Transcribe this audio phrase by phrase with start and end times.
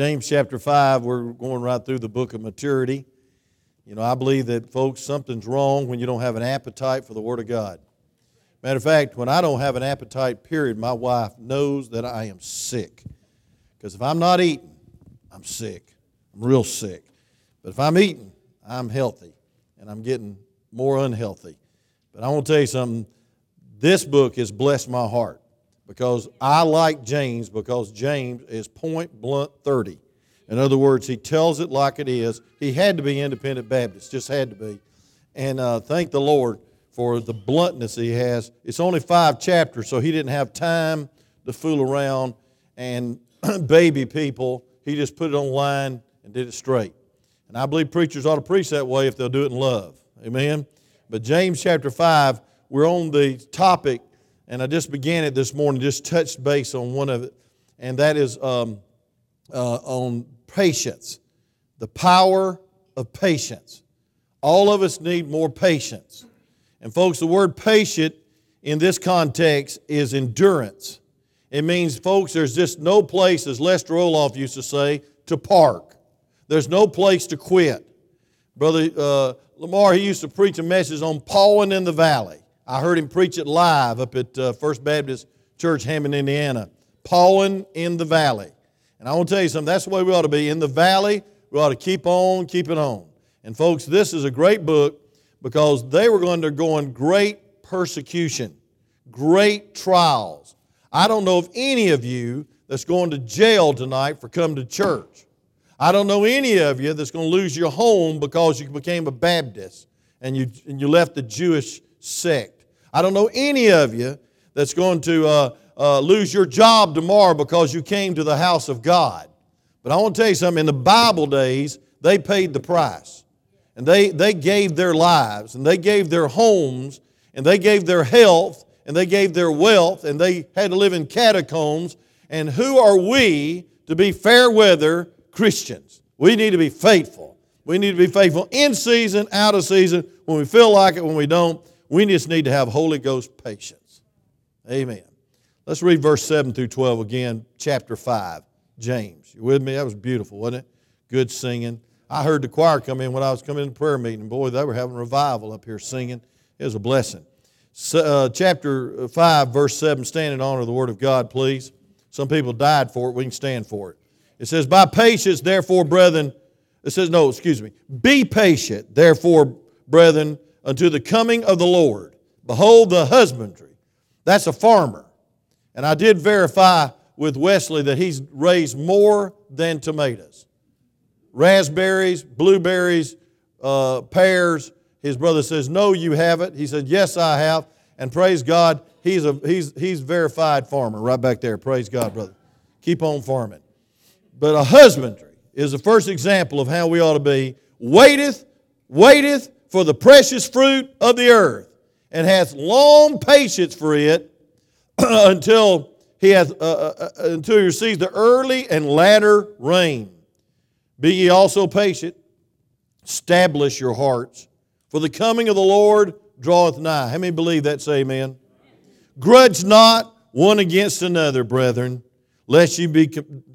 [0.00, 3.04] James chapter 5, we're going right through the book of maturity.
[3.84, 7.12] You know, I believe that, folks, something's wrong when you don't have an appetite for
[7.12, 7.80] the Word of God.
[8.62, 12.24] Matter of fact, when I don't have an appetite, period, my wife knows that I
[12.24, 13.02] am sick.
[13.76, 14.74] Because if I'm not eating,
[15.30, 15.94] I'm sick.
[16.32, 17.04] I'm real sick.
[17.62, 18.32] But if I'm eating,
[18.66, 19.34] I'm healthy.
[19.78, 20.38] And I'm getting
[20.72, 21.58] more unhealthy.
[22.14, 23.06] But I want to tell you something.
[23.78, 25.42] This book has blessed my heart
[25.90, 29.98] because I like James because James is point blunt 30.
[30.48, 32.40] In other words, he tells it like it is.
[32.60, 34.78] He had to be independent Baptist, just had to be.
[35.34, 36.60] And uh, thank the Lord
[36.92, 38.52] for the bluntness he has.
[38.62, 41.10] It's only five chapters, so he didn't have time
[41.44, 42.34] to fool around
[42.76, 43.18] and
[43.66, 44.64] baby people.
[44.84, 46.94] He just put it online and did it straight.
[47.48, 49.96] And I believe preachers ought to preach that way if they'll do it in love.
[50.24, 50.66] Amen.
[51.08, 54.02] But James chapter 5, we're on the topic,
[54.50, 57.32] and I just began it this morning, just touched base on one of it,
[57.78, 58.80] and that is um,
[59.54, 61.20] uh, on patience.
[61.78, 62.60] The power
[62.96, 63.84] of patience.
[64.42, 66.26] All of us need more patience.
[66.80, 68.16] And, folks, the word patient
[68.62, 70.98] in this context is endurance.
[71.52, 75.94] It means, folks, there's just no place, as Lester Roloff used to say, to park.
[76.48, 77.86] There's no place to quit.
[78.56, 82.39] Brother uh, Lamar, he used to preach a message on Pawing in the Valley.
[82.70, 85.26] I heard him preach it live up at uh, First Baptist
[85.58, 86.70] Church, Hammond, Indiana.
[87.02, 88.52] Pawing in the Valley.
[89.00, 90.50] And I want to tell you something, that's the way we ought to be.
[90.50, 93.06] In the valley, we ought to keep on keeping on.
[93.42, 95.00] And folks, this is a great book
[95.42, 98.56] because they were going undergoing great persecution,
[99.10, 100.54] great trials.
[100.92, 104.64] I don't know of any of you that's going to jail tonight for coming to
[104.64, 105.26] church.
[105.80, 109.08] I don't know any of you that's going to lose your home because you became
[109.08, 109.88] a Baptist
[110.20, 112.59] and you, and you left the Jewish sect.
[112.92, 114.18] I don't know any of you
[114.54, 118.68] that's going to uh, uh, lose your job tomorrow because you came to the house
[118.68, 119.28] of God.
[119.82, 123.24] But I want to tell you something in the Bible days, they paid the price.
[123.76, 127.00] And they, they gave their lives, and they gave their homes,
[127.32, 130.92] and they gave their health, and they gave their wealth, and they had to live
[130.92, 131.96] in catacombs.
[132.28, 136.02] And who are we to be fair weather Christians.
[136.16, 137.36] We need to be faithful.
[137.64, 141.04] We need to be faithful in season, out of season, when we feel like it,
[141.04, 141.64] when we don't.
[141.90, 144.00] We just need to have Holy Ghost patience.
[144.70, 145.02] Amen.
[145.66, 148.42] Let's read verse 7 through 12 again, chapter 5,
[148.78, 149.34] James.
[149.34, 149.74] You with me?
[149.74, 150.74] That was beautiful, wasn't it?
[151.08, 151.80] Good singing.
[152.08, 154.28] I heard the choir come in when I was coming to prayer meeting.
[154.28, 156.22] Boy, they were having revival up here singing.
[156.60, 157.26] It was a blessing.
[157.72, 161.72] So, uh, chapter 5, verse 7, stand in honor of the Word of God, please.
[162.10, 163.16] Some people died for it.
[163.16, 163.96] We can stand for it.
[164.38, 166.32] It says, By patience, therefore, brethren,
[166.82, 167.72] it says, no, excuse me.
[168.00, 172.16] Be patient, therefore, brethren, unto the coming of the Lord.
[172.46, 173.76] Behold the husbandry.
[174.24, 175.06] That's a farmer.
[175.74, 180.46] And I did verify with Wesley that he's raised more than tomatoes.
[181.32, 183.16] Raspberries, blueberries,
[183.62, 184.72] uh, pears.
[185.02, 186.56] His brother says, No, you haven't.
[186.56, 187.68] He said, Yes, I have.
[187.98, 191.58] And praise God, he's a he's he's verified farmer right back there.
[191.58, 192.34] Praise God, brother.
[192.80, 193.60] Keep on farming.
[194.38, 197.56] But a husbandry is the first example of how we ought to be.
[197.78, 198.46] Waiteth,
[198.88, 201.68] waiteth for the precious fruit of the earth,
[202.10, 204.30] and hath long patience for it
[204.98, 210.12] until he hath uh, uh, uh, until he receives the early and latter rain.
[210.98, 212.14] Be ye also patient,
[213.04, 214.48] establish your hearts,
[214.90, 217.08] for the coming of the Lord draweth nigh.
[217.08, 217.80] How many believe that?
[217.80, 218.36] Say amen.
[219.18, 222.02] Grudge not one against another, brethren,
[222.46, 223.10] lest you be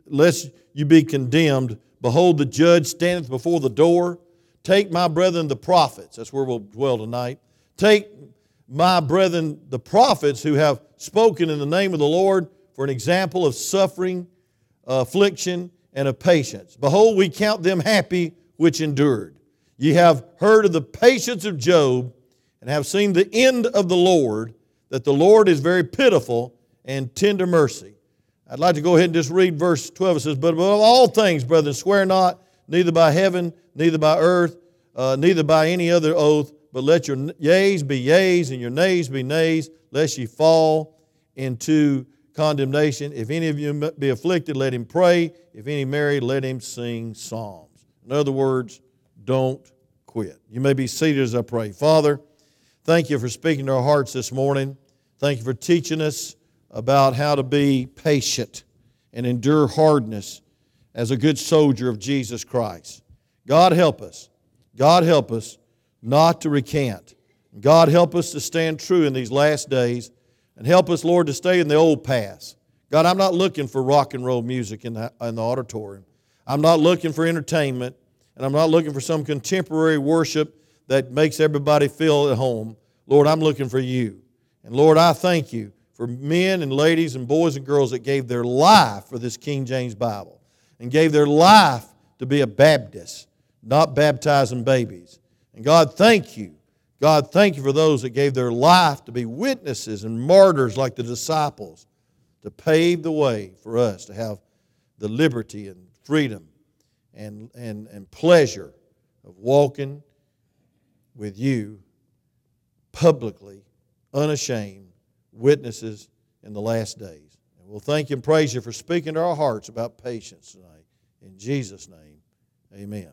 [0.07, 1.77] lest you be condemned.
[2.01, 4.19] Behold, the judge standeth before the door.
[4.65, 6.17] Take my brethren the prophets.
[6.17, 7.39] That's where we'll dwell tonight.
[7.77, 8.09] Take
[8.67, 12.89] my brethren the prophets who have spoken in the name of the Lord for an
[12.89, 14.25] example of suffering,
[14.87, 16.75] affliction, and of patience.
[16.75, 19.37] Behold, we count them happy which endured.
[19.77, 22.11] Ye have heard of the patience of Job
[22.59, 24.55] and have seen the end of the Lord,
[24.89, 26.55] that the Lord is very pitiful
[26.85, 27.93] and tender mercy.
[28.49, 30.17] I'd like to go ahead and just read verse 12.
[30.17, 34.57] It says, But above all things, brethren, swear not, neither by heaven, neither by earth,
[34.95, 39.09] uh, neither by any other oath, but let your yeas be yeas and your nays
[39.09, 40.97] be nays, lest ye fall
[41.35, 43.13] into condemnation.
[43.13, 45.31] If any of you be afflicted, let him pray.
[45.53, 47.85] If any married, let him sing psalms.
[48.05, 48.81] In other words,
[49.23, 49.61] don't
[50.05, 50.39] quit.
[50.49, 51.71] You may be seated as I pray.
[51.71, 52.19] Father,
[52.83, 54.77] thank you for speaking to our hearts this morning.
[55.17, 56.35] Thank you for teaching us
[56.71, 58.65] about how to be patient
[59.13, 60.41] and endure hardness
[60.93, 63.01] as a good soldier of Jesus Christ.
[63.47, 64.29] God help us.
[64.75, 65.57] God help us
[66.01, 67.15] not to recant.
[67.59, 70.11] God help us to stand true in these last days
[70.57, 72.55] and help us, Lord, to stay in the old paths.
[72.91, 76.05] God, I'm not looking for rock and roll music in the, in the auditorium.
[76.47, 77.95] I'm not looking for entertainment,
[78.35, 82.77] and I'm not looking for some contemporary worship that makes everybody feel at home.
[83.07, 84.21] Lord, I'm looking for you.
[84.63, 88.27] And Lord, I thank you for men and ladies and boys and girls that gave
[88.27, 90.41] their life for this King James Bible
[90.79, 91.85] and gave their life
[92.19, 93.27] to be a Baptist,
[93.65, 95.19] not baptizing babies.
[95.55, 96.55] And God, thank you.
[97.01, 100.95] God, thank you for those that gave their life to be witnesses and martyrs like
[100.95, 101.87] the disciples
[102.43, 104.39] to pave the way for us to have
[104.99, 106.47] the liberty and freedom
[107.13, 108.73] and, and, and pleasure
[109.25, 110.03] of walking
[111.15, 111.81] with you
[112.91, 113.63] publicly,
[114.13, 114.91] unashamed,
[115.31, 116.09] witnesses
[116.43, 117.37] in the last days.
[117.59, 120.85] And we'll thank you and praise you for speaking to our hearts about patience tonight.
[121.21, 122.19] In Jesus' name,
[122.73, 123.11] amen.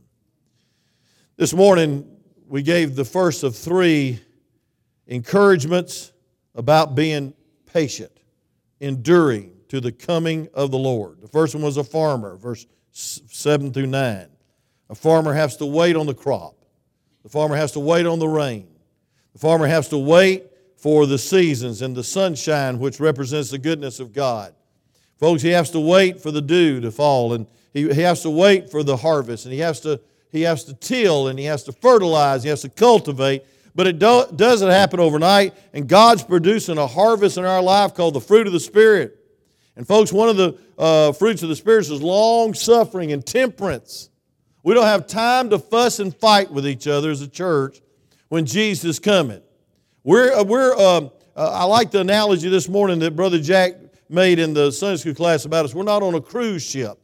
[1.38, 2.06] This morning,
[2.46, 4.20] we gave the first of three
[5.06, 6.12] encouragements
[6.54, 7.32] about being
[7.64, 8.12] patient,
[8.80, 11.22] enduring to the coming of the Lord.
[11.22, 14.26] The first one was a farmer, verse 7 through 9.
[14.90, 16.54] A farmer has to wait on the crop,
[17.22, 18.68] the farmer has to wait on the rain,
[19.32, 20.44] the farmer has to wait
[20.76, 24.54] for the seasons and the sunshine, which represents the goodness of God.
[25.18, 28.30] Folks, he has to wait for the dew to fall, and he, he has to
[28.30, 29.98] wait for the harvest, and he has to,
[30.32, 33.44] he has to till, and he has to fertilize, he has to cultivate.
[33.74, 38.14] But it do, doesn't happen overnight, and God's producing a harvest in our life called
[38.14, 39.18] the fruit of the Spirit.
[39.76, 44.10] And, folks, one of the uh, fruits of the Spirit is long suffering and temperance.
[44.62, 47.80] We don't have time to fuss and fight with each other as a church
[48.28, 49.42] when Jesus is coming.
[50.04, 53.74] We're, uh, we're, uh, uh, I like the analogy this morning that Brother Jack
[54.08, 55.74] made in the Sunday school class about us.
[55.74, 56.98] We're not on a cruise ship,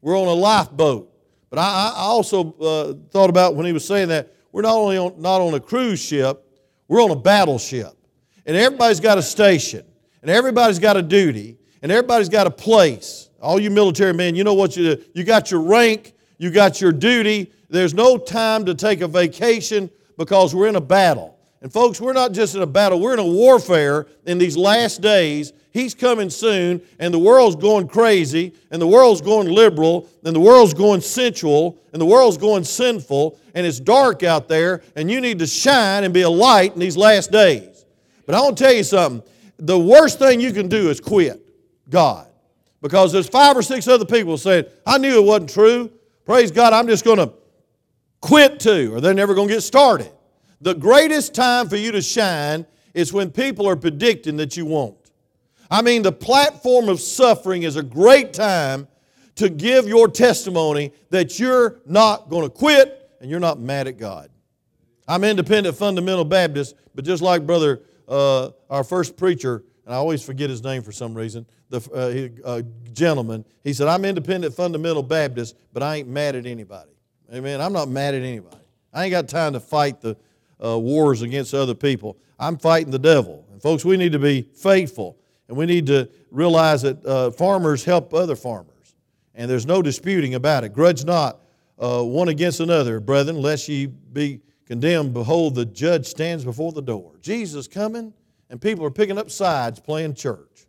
[0.00, 1.13] we're on a lifeboat.
[1.54, 4.98] But I, I also uh, thought about when he was saying that we're not only
[4.98, 6.44] on, not on a cruise ship,
[6.88, 7.96] we're on a battleship.
[8.44, 9.84] And everybody's got a station,
[10.20, 13.30] and everybody's got a duty, and everybody's got a place.
[13.40, 15.04] All you military men, you know what you do.
[15.14, 17.52] You got your rank, you got your duty.
[17.70, 21.33] There's no time to take a vacation because we're in a battle.
[21.64, 25.00] And folks, we're not just in a battle, we're in a warfare in these last
[25.00, 25.54] days.
[25.70, 30.40] He's coming soon, and the world's going crazy, and the world's going liberal, and the
[30.40, 35.22] world's going sensual, and the world's going sinful, and it's dark out there, and you
[35.22, 37.86] need to shine and be a light in these last days.
[38.26, 39.26] But I want to tell you something
[39.58, 41.40] the worst thing you can do is quit.
[41.88, 42.26] God.
[42.82, 45.90] Because there's five or six other people saying, I knew it wasn't true.
[46.26, 47.32] Praise God, I'm just going to
[48.20, 50.10] quit too, or they're never going to get started.
[50.64, 52.64] The greatest time for you to shine
[52.94, 54.96] is when people are predicting that you won't.
[55.70, 58.88] I mean, the platform of suffering is a great time
[59.34, 63.98] to give your testimony that you're not going to quit and you're not mad at
[63.98, 64.30] God.
[65.06, 70.22] I'm independent fundamental Baptist, but just like Brother, uh, our first preacher, and I always
[70.22, 72.62] forget his name for some reason, the uh, uh,
[72.94, 76.92] gentleman, he said, I'm independent fundamental Baptist, but I ain't mad at anybody.
[77.34, 77.60] Amen.
[77.60, 78.56] I'm not mad at anybody.
[78.94, 80.16] I ain't got time to fight the
[80.62, 82.18] uh, wars against other people.
[82.38, 83.44] I'm fighting the devil.
[83.52, 85.16] And folks, we need to be faithful,
[85.48, 88.96] and we need to realize that uh, farmers help other farmers.
[89.34, 90.72] And there's no disputing about it.
[90.72, 91.40] Grudge not
[91.78, 95.12] uh, one against another, brethren, lest ye be condemned.
[95.12, 97.12] Behold, the judge stands before the door.
[97.20, 98.12] Jesus coming
[98.50, 100.66] and people are picking up sides playing church.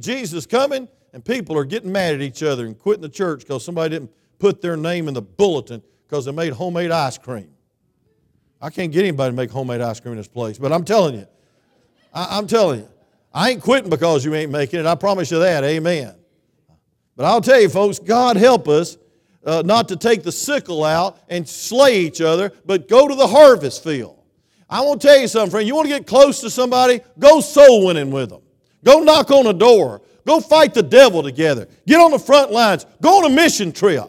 [0.00, 3.64] Jesus coming, and people are getting mad at each other and quitting the church because
[3.64, 7.50] somebody didn't put their name in the bulletin because they made homemade ice cream.
[8.62, 11.16] I can't get anybody to make homemade ice cream in this place, but I'm telling
[11.16, 11.26] you,
[12.14, 12.88] I, am telling you,
[13.34, 14.86] I ain't quitting because you ain't making it.
[14.86, 15.64] I promise you that.
[15.64, 16.14] Amen.
[17.16, 18.96] But I'll tell you, folks, God help us
[19.44, 23.26] uh, not to take the sickle out and slay each other, but go to the
[23.26, 24.18] harvest field.
[24.70, 25.66] I want to tell you something, friend.
[25.66, 27.00] You want to get close to somebody?
[27.18, 28.42] Go soul winning with them.
[28.84, 30.02] Go knock on a door.
[30.24, 31.66] Go fight the devil together.
[31.86, 32.86] Get on the front lines.
[33.00, 34.04] Go on a mission trip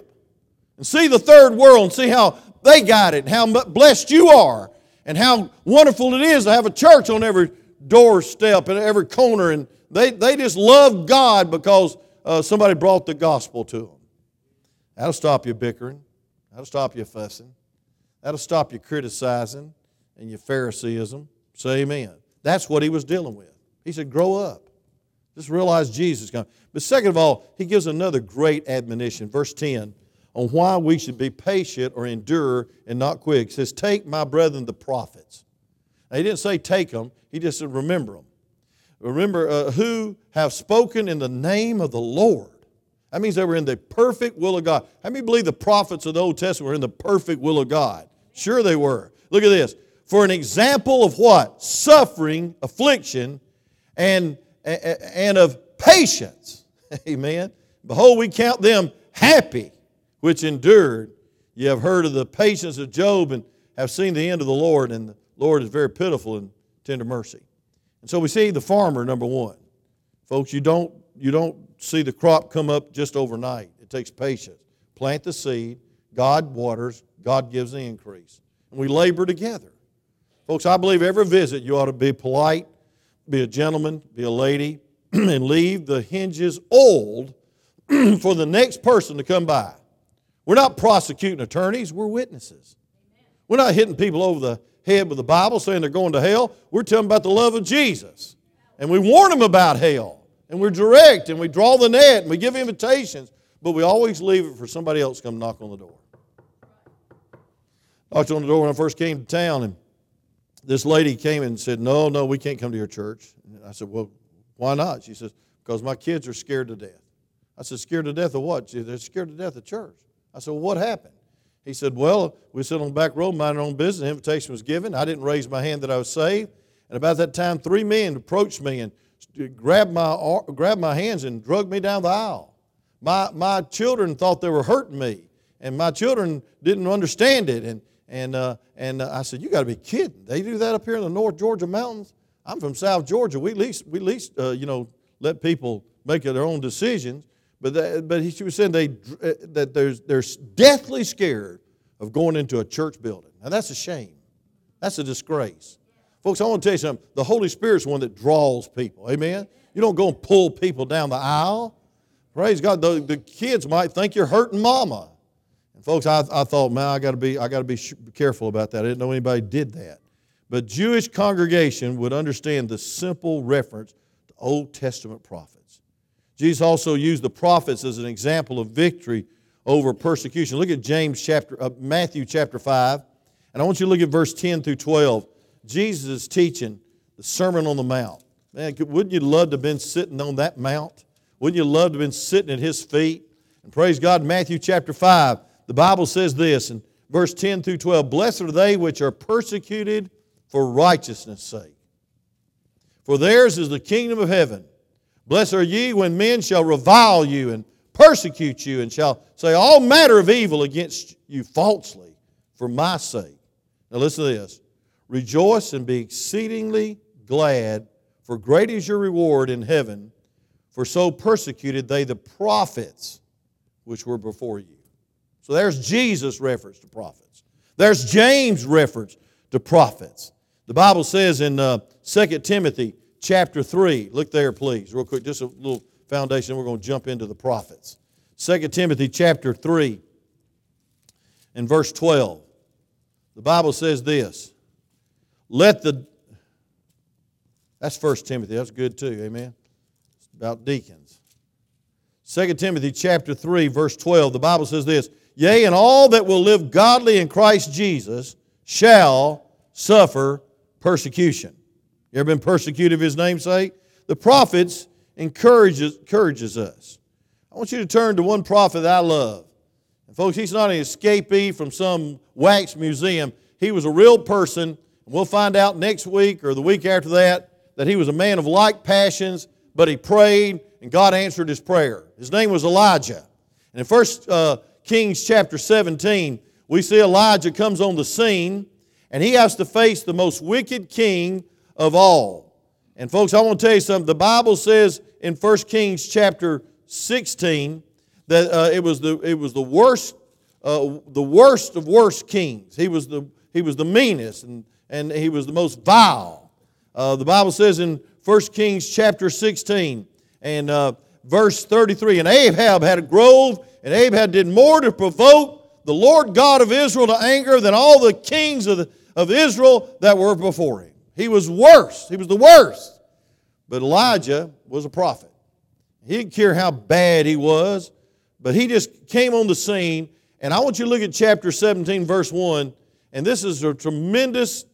[0.78, 4.72] and see the third world and see how they got it how blessed you are
[5.06, 7.52] and how wonderful it is to have a church on every
[7.88, 9.52] doorstep and every corner.
[9.52, 13.90] And they, they just love God because uh, somebody brought the gospel to them.
[14.96, 16.02] That'll stop you bickering.
[16.52, 17.54] That'll stop you fussing.
[18.22, 19.74] That'll stop you criticizing
[20.18, 21.28] and your Phariseeism.
[21.54, 22.14] Say amen.
[22.44, 23.52] That's what he was dealing with.
[23.84, 24.70] He said, Grow up.
[25.36, 26.48] Just realize Jesus is coming.
[26.74, 29.94] But second of all, he gives another great admonition, verse 10,
[30.34, 33.48] on why we should be patient or endure and not quit.
[33.48, 35.46] He says, Take my brethren the prophets.
[36.10, 38.26] Now, he didn't say take them, he just said remember them.
[39.00, 42.50] Remember uh, who have spoken in the name of the Lord.
[43.12, 44.88] That means they were in the perfect will of God.
[45.04, 47.68] How many believe the prophets of the Old Testament were in the perfect will of
[47.68, 48.10] God?
[48.32, 49.12] Sure they were.
[49.30, 49.76] Look at this
[50.06, 51.62] for an example of what?
[51.62, 53.40] Suffering, affliction,
[53.98, 56.66] and, and of patience.
[57.08, 57.52] Amen.
[57.86, 59.73] Behold, we count them happy
[60.24, 61.12] which endured.
[61.54, 63.44] You have heard of the patience of Job and
[63.78, 66.50] have seen the end of the Lord, and the Lord is very pitiful and
[66.86, 67.42] tender mercy.
[68.00, 69.58] And so we see the farmer, number one.
[70.26, 73.70] Folks, you don't, you don't see the crop come up just overnight.
[73.82, 74.62] It takes patience.
[74.96, 75.82] Plant the seed,
[76.14, 78.40] God waters, God gives the increase.
[78.72, 79.74] And we labor together.
[80.48, 82.66] Folks, I believe every visit you ought to be polite,
[83.30, 84.80] be a gentleman, be a lady,
[85.12, 87.34] and leave the hinges old
[88.22, 89.74] for the next person to come by.
[90.46, 92.76] We're not prosecuting attorneys, we're witnesses.
[93.48, 96.56] We're not hitting people over the head with the Bible saying they're going to hell.
[96.72, 98.36] We're telling about the love of Jesus.
[98.80, 100.22] And we warn them about hell.
[100.50, 103.32] And we're direct and we draw the net and we give invitations,
[103.62, 105.96] but we always leave it for somebody else to come knock on the door.
[108.14, 109.76] Knocked on the door when I first came to town, and
[110.64, 113.34] this lady came and said, No, no, we can't come to your church.
[113.46, 114.12] And I said, Well,
[114.58, 115.04] why not?
[115.04, 115.34] She says,
[115.64, 117.02] Because my kids are scared to death.
[117.58, 118.70] I said, Scared to death of what?
[118.70, 119.96] She said, They're scared to death of church.
[120.34, 121.14] I said, Well, what happened?
[121.66, 124.02] He said, Well, we sit on the back row, minding our own business.
[124.02, 124.94] The invitation was given.
[124.94, 126.50] I didn't raise my hand that I was saved.
[126.90, 128.92] And about that time, three men approached me and
[129.56, 132.54] grabbed my, grabbed my hands and drugged me down the aisle.
[133.02, 135.24] My, my children thought they were hurting me,
[135.60, 137.64] and my children didn't understand it.
[137.64, 140.26] And, and, uh, and uh, I said, You got to be kidding.
[140.26, 142.14] They do that up here in the North Georgia mountains?
[142.46, 143.40] I'm from South Georgia.
[143.40, 147.24] We at least, we at least uh, you know, let people make their own decisions.
[147.64, 151.62] But, but he was saying they, uh, that they're, they're deathly scared
[152.02, 153.32] of going into a church building.
[153.42, 154.16] Now, that's a shame.
[154.82, 155.78] That's a disgrace.
[156.22, 157.06] Folks, I want to tell you something.
[157.16, 159.10] The Holy Spirit's one that draws people.
[159.10, 159.48] Amen?
[159.74, 161.80] You don't go and pull people down the aisle.
[162.34, 162.82] Praise God.
[162.82, 165.12] The, the kids might think you're hurting mama.
[165.74, 167.80] And folks, I, I thought, man, I got to be, I got to be
[168.14, 168.80] careful about that.
[168.80, 170.00] I didn't know anybody did that.
[170.50, 173.94] But Jewish congregation would understand the simple reference
[174.28, 175.63] to Old Testament prophets.
[176.38, 179.26] Jesus also used the prophets as an example of victory
[179.66, 180.58] over persecution.
[180.58, 183.02] Look at James chapter, uh, Matthew chapter 5,
[183.54, 185.28] and I want you to look at verse 10 through 12.
[185.66, 186.80] Jesus is teaching
[187.18, 188.24] the Sermon on the Mount.
[188.52, 191.06] Man, wouldn't you love to have been sitting on that mount?
[191.40, 193.24] Wouldn't you love to have been sitting at his feet?
[193.64, 197.78] And praise God, in Matthew chapter 5, the Bible says this in verse 10 through
[197.78, 200.12] 12 Blessed are they which are persecuted
[200.48, 201.76] for righteousness' sake,
[203.04, 204.66] for theirs is the kingdom of heaven.
[205.26, 207.64] Blessed are ye when men shall revile you and
[207.94, 212.16] persecute you and shall say all manner of evil against you falsely
[212.56, 213.38] for my sake.
[213.92, 214.60] Now listen to this.
[215.08, 217.88] Rejoice and be exceedingly glad,
[218.24, 220.12] for great is your reward in heaven,
[220.72, 223.22] for so persecuted they the prophets
[223.84, 224.78] which were before you.
[225.42, 227.44] So there's Jesus' reference to prophets.
[227.78, 229.18] There's James' reference
[229.52, 230.32] to prophets.
[230.68, 235.42] The Bible says in uh, 2 Timothy chapter 3, look there, please, real quick, just
[235.42, 237.98] a little foundation, we're going to jump into the prophets.
[238.38, 240.00] 2 Timothy chapter 3
[241.56, 242.42] and verse 12.
[243.36, 244.54] The Bible says this
[245.50, 246.06] let the,
[247.80, 249.54] that's First Timothy, that's good too, amen?
[250.18, 251.22] It's about deacons.
[252.30, 256.42] 2 Timothy chapter 3, verse 12, the Bible says this Yea, and all that will
[256.42, 260.42] live godly in Christ Jesus shall suffer
[260.80, 261.56] persecution.
[262.14, 263.74] You ever been persecuted for his namesake?
[264.06, 267.00] The prophets encourages, encourages us.
[267.52, 269.48] I want you to turn to one prophet that I love.
[270.06, 273.34] And folks, he's not an escapee from some wax museum.
[273.60, 277.10] He was a real person and we'll find out next week or the week after
[277.10, 281.50] that that he was a man of like passions, but he prayed and God answered
[281.50, 282.04] his prayer.
[282.20, 283.28] His name was Elijah.
[283.74, 288.68] And in 1 uh, Kings chapter 17, we see Elijah comes on the scene
[289.10, 291.44] and he has to face the most wicked king
[291.76, 292.56] of all.
[292.96, 294.06] And folks, I want to tell you something.
[294.06, 297.82] The Bible says in 1 Kings chapter 16
[298.28, 300.16] that uh, it, was the, it was the worst,
[300.64, 302.76] uh, the worst of worst kings.
[302.76, 306.52] He was the, he was the meanest and and he was the most vile.
[306.94, 310.08] Uh, the Bible says in 1 Kings chapter 16
[310.44, 315.84] and uh, verse 33 And Ahab had a grove, and Ahab did more to provoke
[315.86, 319.98] the Lord God of Israel to anger than all the kings of, the, of Israel
[320.00, 320.93] that were before him.
[321.16, 322.08] He was worse.
[322.10, 323.02] He was the worst.
[323.70, 325.32] But Elijah was a prophet.
[326.06, 327.92] He didn't care how bad he was,
[328.40, 330.10] but he just came on the scene.
[330.42, 332.74] And I want you to look at chapter 17, verse 1.
[333.14, 334.66] And this is a tremendous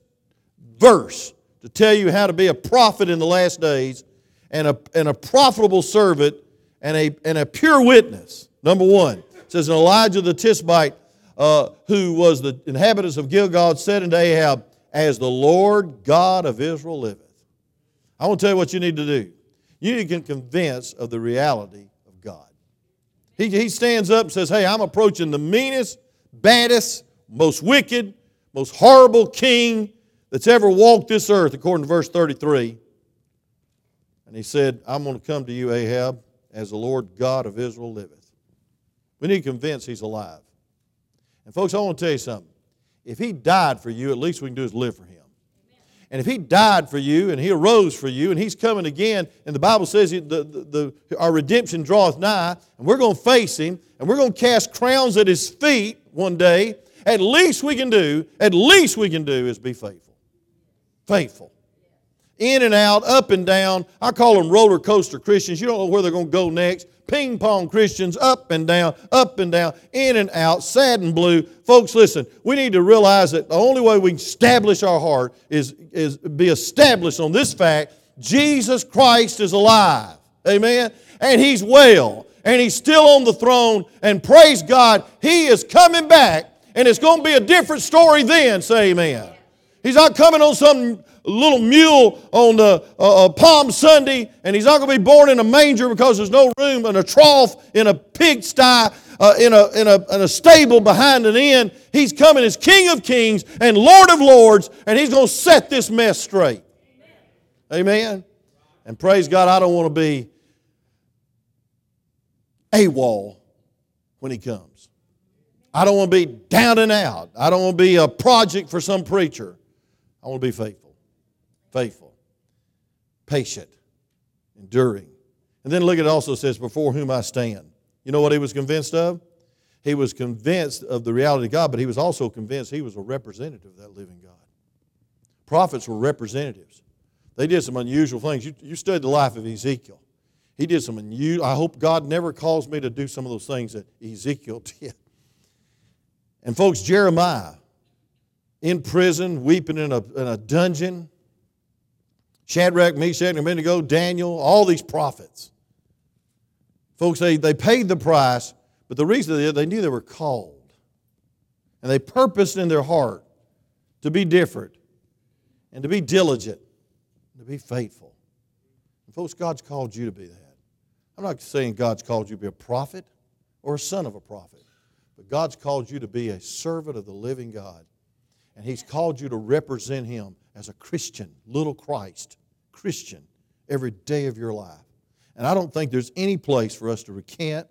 [0.78, 4.04] verse to tell you how to be a prophet in the last days
[4.50, 6.36] and a, and a profitable servant
[6.82, 8.50] and a, and a pure witness.
[8.64, 10.96] Number one, it says, and Elijah the Tishbite,
[11.38, 16.60] uh, who was the inhabitants of Gilgal, said unto Ahab, As the Lord God of
[16.60, 17.44] Israel liveth.
[18.20, 19.32] I want to tell you what you need to do.
[19.80, 22.48] You need to get convinced of the reality of God.
[23.38, 26.00] He, he stands up and says, Hey, I'm approaching the meanest,
[26.34, 28.14] baddest, most wicked,
[28.54, 29.94] most horrible king
[30.30, 32.78] that's ever walked this earth, according to verse 33.
[34.28, 37.58] And he said, I'm going to come to you, Ahab, as the Lord God of
[37.58, 38.32] Israel liveth.
[39.20, 40.42] We need to convince he's alive.
[41.46, 42.49] And folks, I want to tell you something.
[43.10, 45.24] If he died for you, at least we can do is live for him.
[46.12, 49.28] And if he died for you and he arose for you and he's coming again,
[49.48, 53.22] and the Bible says the, the, the, our redemption draweth nigh, and we're going to
[53.22, 57.64] face him and we're going to cast crowns at his feet one day, at least
[57.64, 60.16] we can do, at least we can do is be faithful.
[61.08, 61.52] Faithful.
[62.40, 63.86] In and out, up and down.
[64.02, 65.62] I call them roller coaster Christians.
[65.62, 66.88] You don't know where they're going to go next.
[67.08, 71.42] Ping pong Christians, up and down, up and down, in and out, sad and blue.
[71.42, 75.74] Folks, listen, we need to realize that the only way we establish our heart is,
[75.92, 80.18] is be established on this fact Jesus Christ is alive.
[80.48, 80.92] Amen?
[81.22, 82.28] And He's well.
[82.46, 83.86] And He's still on the throne.
[84.02, 86.46] And praise God, He is coming back.
[86.76, 88.62] And it's going to be a different story then.
[88.62, 89.34] Say amen.
[89.82, 94.66] He's not coming on some little mule on the uh, uh, Palm Sunday, and he's
[94.66, 97.56] not going to be born in a manger because there's no room in a trough
[97.74, 101.72] in a pigsty, uh, in, a, in, a, in a stable behind an inn.
[101.94, 105.70] He's coming as King of Kings and Lord of Lords, and he's going to set
[105.70, 106.64] this mess straight.
[107.72, 108.24] Amen.
[108.86, 110.30] And praise God, I don't want to be
[112.74, 113.38] AWOL
[114.20, 114.90] when he comes.
[115.74, 117.30] I don't want to be down and out.
[117.38, 119.56] I don't want to be a project for some preacher.
[120.24, 120.89] I want to be faithful
[121.72, 122.14] faithful,
[123.26, 123.70] patient,
[124.58, 125.08] enduring.
[125.64, 127.72] And then look, at it also says, Before whom I stand.
[128.04, 129.22] You know what he was convinced of?
[129.82, 132.96] He was convinced of the reality of God, but he was also convinced he was
[132.96, 134.34] a representative of that living God.
[135.46, 136.82] Prophets were representatives.
[137.36, 138.46] They did some unusual things.
[138.46, 140.02] You, you studied the life of Ezekiel.
[140.58, 143.48] He did some unusual, I hope God never calls me to do some of those
[143.48, 144.94] things that Ezekiel did.
[146.44, 147.54] And folks, Jeremiah,
[148.62, 151.10] in prison, weeping in a, in a dungeon,
[152.50, 155.52] Shadrach, Meshach, and Abednego, Daniel, all these prophets.
[156.98, 158.56] Folks, they, they paid the price,
[158.88, 160.74] but the reason they did, they knew they were called.
[161.84, 163.24] And they purposed in their heart
[164.02, 164.76] to be different
[165.72, 166.60] and to be diligent,
[167.34, 168.16] and to be faithful.
[169.06, 170.56] And folks, God's called you to be that.
[171.16, 173.06] I'm not saying God's called you to be a prophet
[173.62, 174.64] or a son of a prophet,
[175.16, 177.86] but God's called you to be a servant of the living God.
[178.56, 182.39] And He's called you to represent Him as a Christian, little Christ,
[182.80, 183.22] Christian,
[183.68, 184.78] every day of your life.
[185.36, 187.68] And I don't think there's any place for us to recant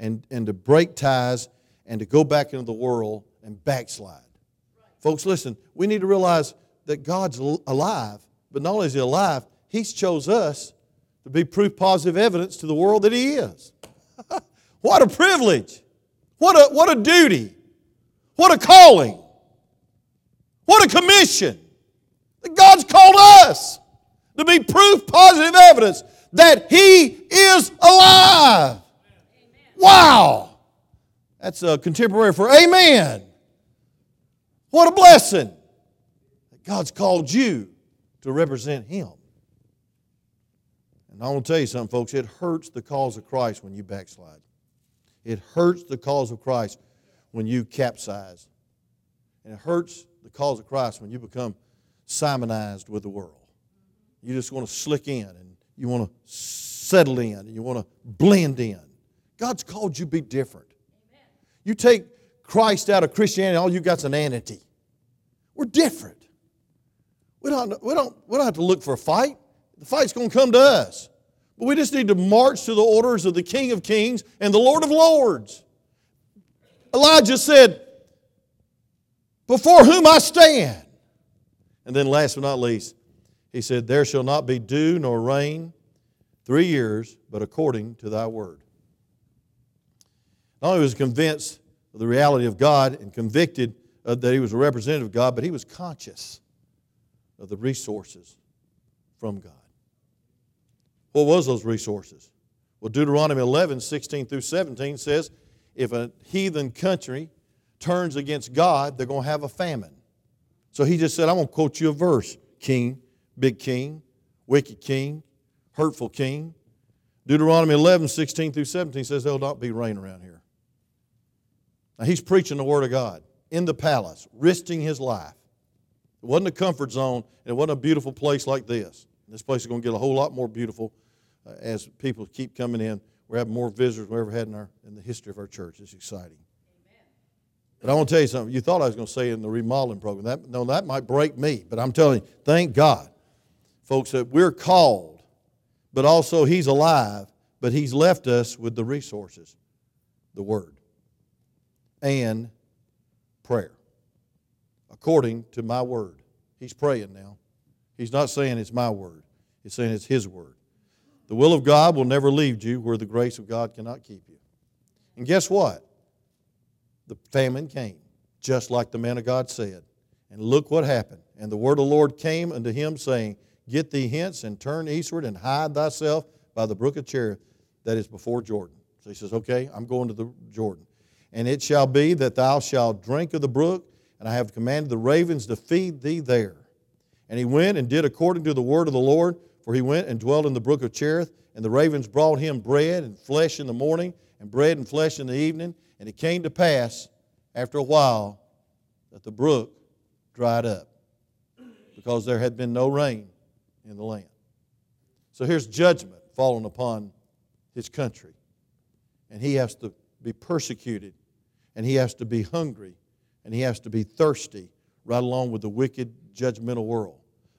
[0.00, 1.48] and, and to break ties
[1.86, 4.20] and to go back into the world and backslide.
[4.76, 4.90] Right.
[4.98, 6.54] Folks, listen, we need to realize
[6.86, 8.18] that God's alive,
[8.50, 10.72] but not only is He alive, He's chose us
[11.22, 13.72] to be proof positive evidence to the world that He is.
[14.80, 15.82] what a privilege!
[16.38, 17.54] What a, what a duty!
[18.34, 19.22] What a calling!
[20.64, 21.60] What a commission!
[22.56, 23.78] God's called us
[24.38, 28.76] to be proof positive evidence that He is alive.
[28.76, 28.82] Amen.
[29.76, 30.58] Wow.
[31.40, 33.22] That's a contemporary for amen.
[34.70, 35.52] What a blessing
[36.50, 37.68] that God's called you
[38.22, 39.12] to represent Him.
[41.12, 42.14] And I want to tell you something, folks.
[42.14, 44.40] It hurts the cause of Christ when you backslide.
[45.24, 46.78] It hurts the cause of Christ
[47.32, 48.48] when you capsize.
[49.44, 51.54] And it hurts the cause of Christ when you become
[52.10, 53.37] Simonized with the world.
[54.22, 57.78] You just want to slick in and you want to settle in and you want
[57.78, 58.80] to blend in.
[59.36, 60.66] God's called you to be different.
[61.64, 62.04] You take
[62.42, 64.62] Christ out of Christianity, all you got's an entity.
[65.54, 66.16] We're different.
[67.40, 69.36] We don't, we, don't, we don't have to look for a fight.
[69.78, 71.08] The fight's going to come to us.
[71.58, 74.52] But we just need to march to the orders of the King of Kings and
[74.52, 75.62] the Lord of Lords.
[76.94, 77.80] Elijah said,
[79.46, 80.84] Before whom I stand.
[81.84, 82.94] And then, last but not least,
[83.52, 85.72] he said, There shall not be dew nor rain
[86.44, 88.60] three years, but according to thy word.
[90.62, 91.60] Not only was he convinced
[91.94, 95.44] of the reality of God and convicted that he was a representative of God, but
[95.44, 96.40] he was conscious
[97.38, 98.36] of the resources
[99.18, 99.52] from God.
[101.12, 102.30] What was those resources?
[102.80, 105.30] Well, Deuteronomy 11, 16 through 17 says,
[105.74, 107.28] if a heathen country
[107.78, 109.94] turns against God, they're going to have a famine.
[110.72, 113.00] So he just said, I'm going to quote you a verse, King
[113.38, 114.02] big king,
[114.46, 115.22] wicked king,
[115.72, 116.54] hurtful king.
[117.26, 120.42] Deuteronomy 11, 16 through 17 says there'll not be rain around here.
[121.98, 125.34] Now he's preaching the Word of God in the palace, risking his life.
[126.22, 129.06] It wasn't a comfort zone, it wasn't a beautiful place like this.
[129.28, 130.92] This place is going to get a whole lot more beautiful
[131.46, 134.54] uh, as people keep coming in We're having more visitors than we ever had in,
[134.54, 135.80] our, in the history of our church.
[135.80, 136.38] It's exciting.
[137.80, 138.52] But I want to tell you something.
[138.52, 140.24] You thought I was going to say in the remodeling program.
[140.24, 141.64] That, no, that might break me.
[141.68, 143.08] But I'm telling you, thank God,
[143.88, 145.22] folks, that we're called,
[145.92, 147.26] but also He's alive,
[147.60, 149.56] but He's left us with the resources,
[150.34, 150.76] the Word,
[152.02, 152.50] and
[153.42, 153.72] prayer,
[154.90, 156.22] according to my Word.
[156.60, 157.38] He's praying now.
[157.96, 159.24] He's not saying it's my Word,
[159.62, 160.54] He's saying it's His Word.
[161.26, 164.22] The will of God will never leave you where the grace of God cannot keep
[164.28, 164.38] you.
[165.16, 165.88] And guess what?
[167.08, 167.96] the famine came,
[168.40, 169.82] just like the man of God said.
[170.30, 171.22] And look what happened.
[171.38, 173.36] And the word of the Lord came unto him, saying,
[173.68, 177.38] Get thee hence and turn eastward and hide thyself by the brook of Cherith
[177.84, 178.76] that is before Jordan.
[179.00, 180.86] So he says, Okay, I'm going to the Jordan.
[181.32, 183.86] And it shall be that thou shalt drink of the brook,
[184.18, 186.56] and I have commanded the ravens to feed thee there.
[187.28, 190.08] And he went and did according to the word of the Lord, for he went
[190.08, 193.60] and dwelt in the brook of Cherith, and the ravens brought him bread and flesh
[193.60, 197.08] in the morning, and bread and flesh in the evening, and it came to pass
[197.54, 198.40] after a while
[199.12, 199.72] that the brook
[200.32, 200.88] dried up
[201.94, 203.28] because there had been no rain
[203.88, 204.28] in the land.
[205.32, 207.12] So here's judgment falling upon
[207.74, 208.34] his country.
[209.30, 211.14] And he has to be persecuted,
[211.76, 212.94] and he has to be hungry,
[213.44, 214.70] and he has to be thirsty,
[215.04, 217.18] right along with the wicked, judgmental world.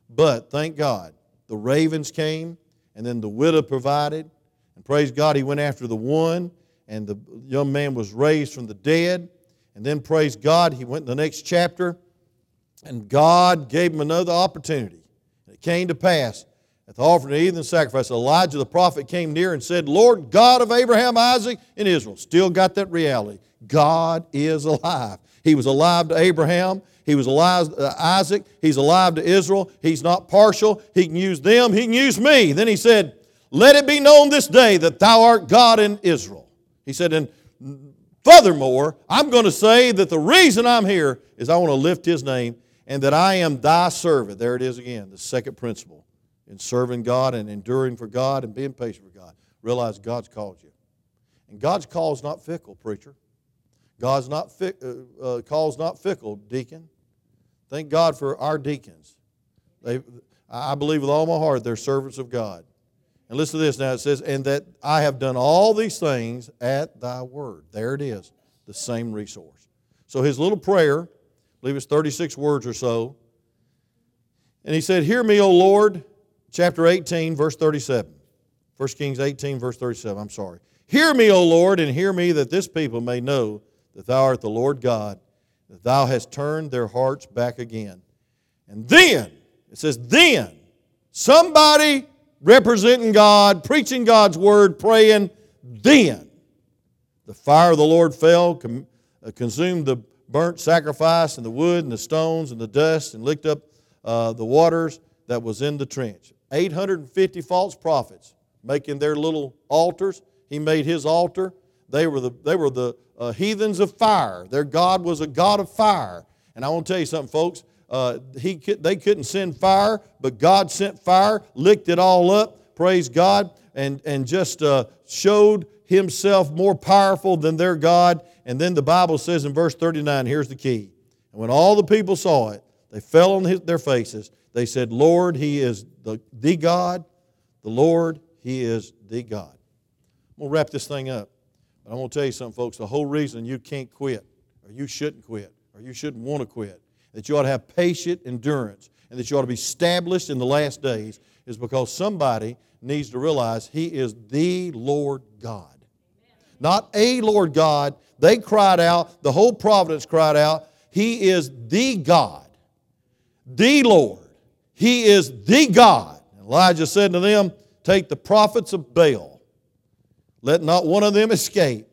[0.09, 1.13] But thank God,
[1.47, 2.57] the ravens came,
[2.95, 4.29] and then the widow provided,
[4.75, 6.51] and praise God, he went after the one
[6.89, 9.29] and the young man was raised from the dead.
[9.75, 11.95] And then, praise God, he went in the next chapter,
[12.83, 14.98] and God gave him another opportunity.
[15.49, 16.45] And it came to pass
[16.87, 20.29] at the offering of the heathen sacrifice, Elijah the prophet came near and said, Lord
[20.29, 22.17] God of Abraham, Isaac, and Israel.
[22.17, 23.39] Still got that reality.
[23.65, 25.17] God is alive.
[25.43, 26.83] He was alive to Abraham.
[27.07, 28.45] He was alive to Isaac.
[28.61, 29.71] He's alive to Israel.
[29.81, 30.83] He's not partial.
[30.93, 31.73] He can use them.
[31.73, 32.53] He can use me.
[32.53, 33.15] Then he said,
[33.49, 36.47] Let it be known this day that thou art God in Israel.
[36.85, 37.27] He said, and
[38.23, 42.05] furthermore, I'm going to say that the reason I'm here is I want to lift
[42.05, 42.55] his name
[42.89, 44.39] and that I am thy servant.
[44.39, 46.05] There it is again, the second principle
[46.47, 49.35] in serving God and enduring for God and being patient for God.
[49.61, 50.71] Realize God's called you.
[51.49, 53.15] And God's call is not fickle, preacher.
[54.01, 56.89] God's not fi- uh, uh, call's not fickle, deacon.
[57.69, 59.15] Thank God for our deacons.
[59.83, 60.01] They,
[60.49, 62.65] I believe with all my heart they're servants of God.
[63.29, 63.93] And listen to this now.
[63.93, 67.65] It says, And that I have done all these things at thy word.
[67.71, 68.31] There it is,
[68.65, 69.67] the same resource.
[70.07, 71.07] So his little prayer,
[71.61, 73.15] believe it's 36 words or so.
[74.65, 76.03] And he said, Hear me, O Lord,
[76.51, 78.13] chapter 18, verse 37.
[78.77, 80.21] 1 Kings 18, verse 37.
[80.21, 80.59] I'm sorry.
[80.87, 83.61] Hear me, O Lord, and hear me that this people may know
[83.95, 85.19] that thou art the Lord God,
[85.69, 88.01] that thou hast turned their hearts back again.
[88.67, 89.31] And then,
[89.71, 90.51] it says, then
[91.11, 92.07] somebody
[92.41, 95.29] representing God, preaching God's word, praying,
[95.63, 96.29] then
[97.25, 98.59] the fire of the Lord fell,
[99.25, 99.97] uh, consumed the
[100.29, 103.59] burnt sacrifice and the wood and the stones and the dust and licked up
[104.05, 106.33] uh, the waters that was in the trench.
[106.51, 110.21] 850 false prophets making their little altars.
[110.49, 111.53] He made his altar.
[111.89, 114.47] They were the, they were the uh, heathens of fire.
[114.49, 116.25] Their God was a God of fire.
[116.55, 117.63] And I want to tell you something, folks.
[117.89, 123.09] Uh, he they couldn't send fire, but God sent fire, licked it all up, praise
[123.09, 128.21] God, and, and just uh, showed himself more powerful than their God.
[128.45, 130.91] And then the Bible says in verse 39, here's the key.
[131.33, 134.29] And when all the people saw it, they fell on his, their faces.
[134.53, 137.05] They said, Lord, He is the, the God.
[137.63, 139.57] The Lord, He is the God.
[140.37, 141.29] I'm going to wrap this thing up.
[141.83, 142.77] But I'm going to tell you something, folks.
[142.77, 144.23] The whole reason you can't quit,
[144.63, 146.79] or you shouldn't quit, or you shouldn't want to quit,
[147.13, 150.37] that you ought to have patient endurance and that you ought to be established in
[150.37, 155.78] the last days is because somebody needs to realize He is the Lord God.
[156.59, 157.95] Not a Lord God.
[158.19, 162.47] They cried out, the whole providence cried out, He is the God,
[163.45, 164.27] the Lord.
[164.73, 166.21] He is the God.
[166.39, 167.51] Elijah said to them,
[167.83, 169.41] Take the prophets of Baal,
[170.41, 171.87] let not one of them escape.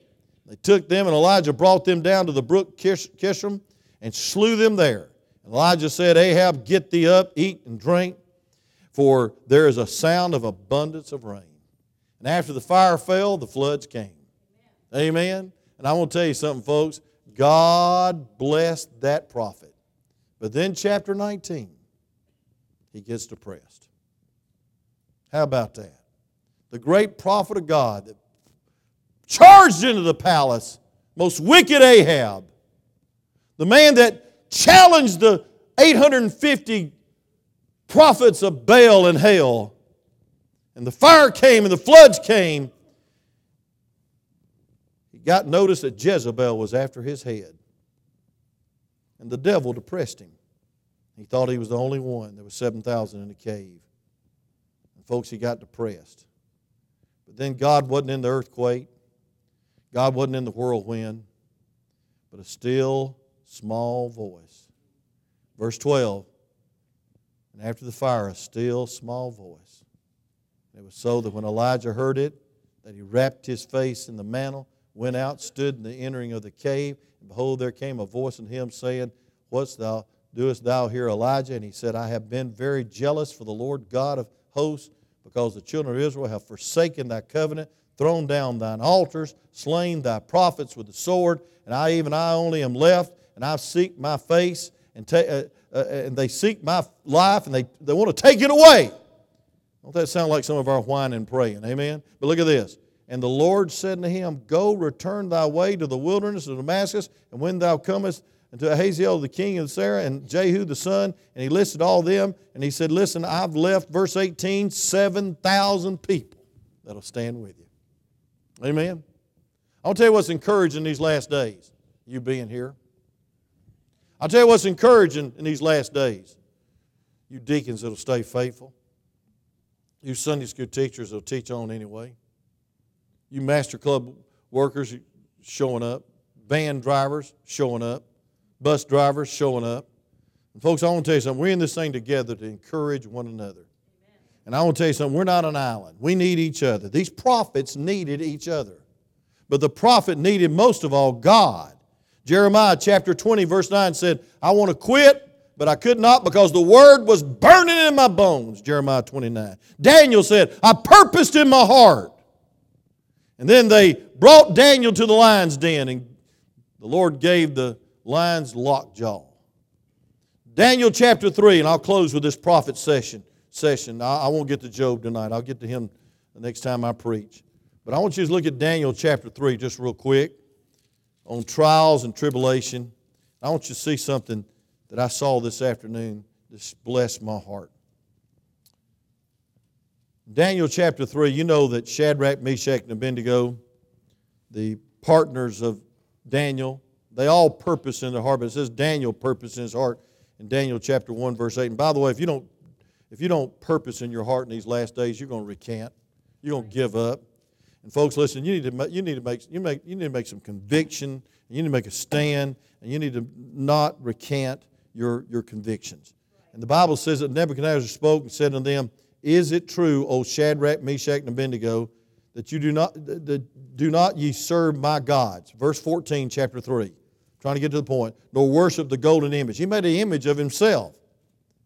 [0.46, 3.60] They took them, and Elijah brought them down to the brook Kishon
[4.00, 5.08] and slew them there.
[5.46, 8.16] Elijah said, Ahab, get thee up, eat and drink,
[8.92, 11.42] for there is a sound of abundance of rain.
[12.18, 14.15] And after the fire fell, the floods came.
[14.96, 15.52] Amen.
[15.78, 17.00] And I want to tell you something, folks.
[17.34, 19.74] God blessed that prophet.
[20.38, 21.70] But then, chapter 19,
[22.92, 23.88] he gets depressed.
[25.32, 25.98] How about that?
[26.70, 28.16] The great prophet of God that
[29.26, 30.78] charged into the palace,
[31.14, 32.44] most wicked Ahab,
[33.58, 35.44] the man that challenged the
[35.78, 36.92] 850
[37.88, 39.74] prophets of Baal in hell.
[40.74, 42.70] And the fire came and the floods came.
[45.26, 47.58] Got notice that Jezebel was after his head.
[49.18, 50.30] And the devil depressed him.
[51.16, 52.36] He thought he was the only one.
[52.36, 53.80] There was 7,000 in the cave.
[54.94, 56.26] And folks, he got depressed.
[57.26, 58.88] But then God wasn't in the earthquake.
[59.92, 61.24] God wasn't in the whirlwind.
[62.30, 64.68] But a still small voice.
[65.58, 66.26] Verse 12.
[67.54, 69.84] And after the fire, a still small voice.
[70.76, 72.34] It was so that when Elijah heard it,
[72.84, 76.42] that he wrapped his face in the mantle, went out, stood in the entering of
[76.42, 79.12] the cave, and behold, there came a voice in him saying,
[79.50, 81.54] What's thou doest thou here, Elijah?
[81.54, 84.90] And he said, I have been very jealous for the Lord God of hosts,
[85.22, 90.18] because the children of Israel have forsaken thy covenant, thrown down thine altars, slain thy
[90.18, 94.16] prophets with the sword, and I even I only am left, and I seek my
[94.16, 95.42] face, and, ta- uh,
[95.74, 98.90] uh, and they seek my life, and they, they want to take it away.
[99.82, 101.64] Don't that sound like some of our whining and praying?
[101.64, 102.02] Amen?
[102.18, 102.78] But look at this.
[103.08, 107.08] And the Lord said to him, Go, return thy way to the wilderness of Damascus,
[107.30, 111.42] and when thou comest unto Hazael the king of Syria and Jehu the son, and
[111.42, 116.40] he listed all them, and he said, Listen, I've left, verse 18, 7,000 people
[116.84, 117.66] that'll stand with you.
[118.64, 119.02] Amen.
[119.84, 121.70] I'll tell you what's encouraging these last days,
[122.06, 122.74] you being here.
[124.20, 126.36] I'll tell you what's encouraging in these last days.
[127.28, 128.72] You deacons that'll stay faithful.
[130.02, 132.14] You Sunday school teachers that'll teach on anyway.
[133.30, 134.14] You master club
[134.50, 134.94] workers
[135.42, 136.04] showing up.
[136.48, 138.04] Van drivers showing up.
[138.60, 139.88] Bus drivers showing up.
[140.54, 141.40] And folks, I want to tell you something.
[141.40, 143.66] We're in this thing together to encourage one another.
[144.46, 145.16] And I want to tell you something.
[145.16, 145.96] We're not an island.
[146.00, 146.88] We need each other.
[146.88, 148.78] These prophets needed each other.
[149.48, 151.74] But the prophet needed most of all God.
[152.24, 155.22] Jeremiah chapter 20, verse 9 said, I want to quit,
[155.56, 158.62] but I could not because the word was burning in my bones.
[158.62, 159.56] Jeremiah 29.
[159.80, 162.12] Daniel said, I purposed in my heart.
[163.38, 166.16] And then they brought Daniel to the lion's den, and
[166.80, 169.24] the Lord gave the lion's lockjaw.
[170.54, 173.22] Daniel chapter 3, and I'll close with this prophet session.
[173.50, 174.00] session.
[174.00, 175.32] I, won't get to Job tonight.
[175.32, 175.90] I'll get to him
[176.34, 177.42] the next time I preach.
[177.84, 180.32] But I want you to look at Daniel chapter 3 just real quick
[181.26, 182.90] on trials and tribulation.
[183.42, 184.44] I want you to see something
[184.88, 187.70] that I saw this afternoon that blessed my heart.
[190.32, 193.56] Daniel chapter 3, you know that Shadrach, Meshach, and Abednego,
[194.50, 195.80] the partners of
[196.28, 200.00] Daniel, they all purpose in their heart, but it says Daniel purpose in his heart
[200.40, 201.66] in Daniel chapter 1, verse 8.
[201.66, 202.44] And by the way, if you don't,
[203.10, 205.92] if you don't purpose in your heart in these last days, you're going to recant.
[206.42, 207.22] You're going to give up.
[207.84, 210.06] And folks, listen, you need to, make, you need to, make, you make, you need
[210.06, 213.96] to make some conviction, you need to make a stand, and you need to not
[214.04, 216.14] recant your, your convictions.
[216.52, 218.90] And the Bible says that Nebuchadnezzar spoke and said unto them,
[219.22, 221.90] Is it true, O Shadrach, Meshach, and Abednego,
[222.34, 222.94] that you do not,
[223.76, 225.52] do not ye serve my gods?
[225.52, 226.92] Verse 14, chapter 3.
[227.40, 228.14] Trying to get to the point.
[228.32, 229.58] Nor worship the golden image.
[229.58, 230.96] He made an image of himself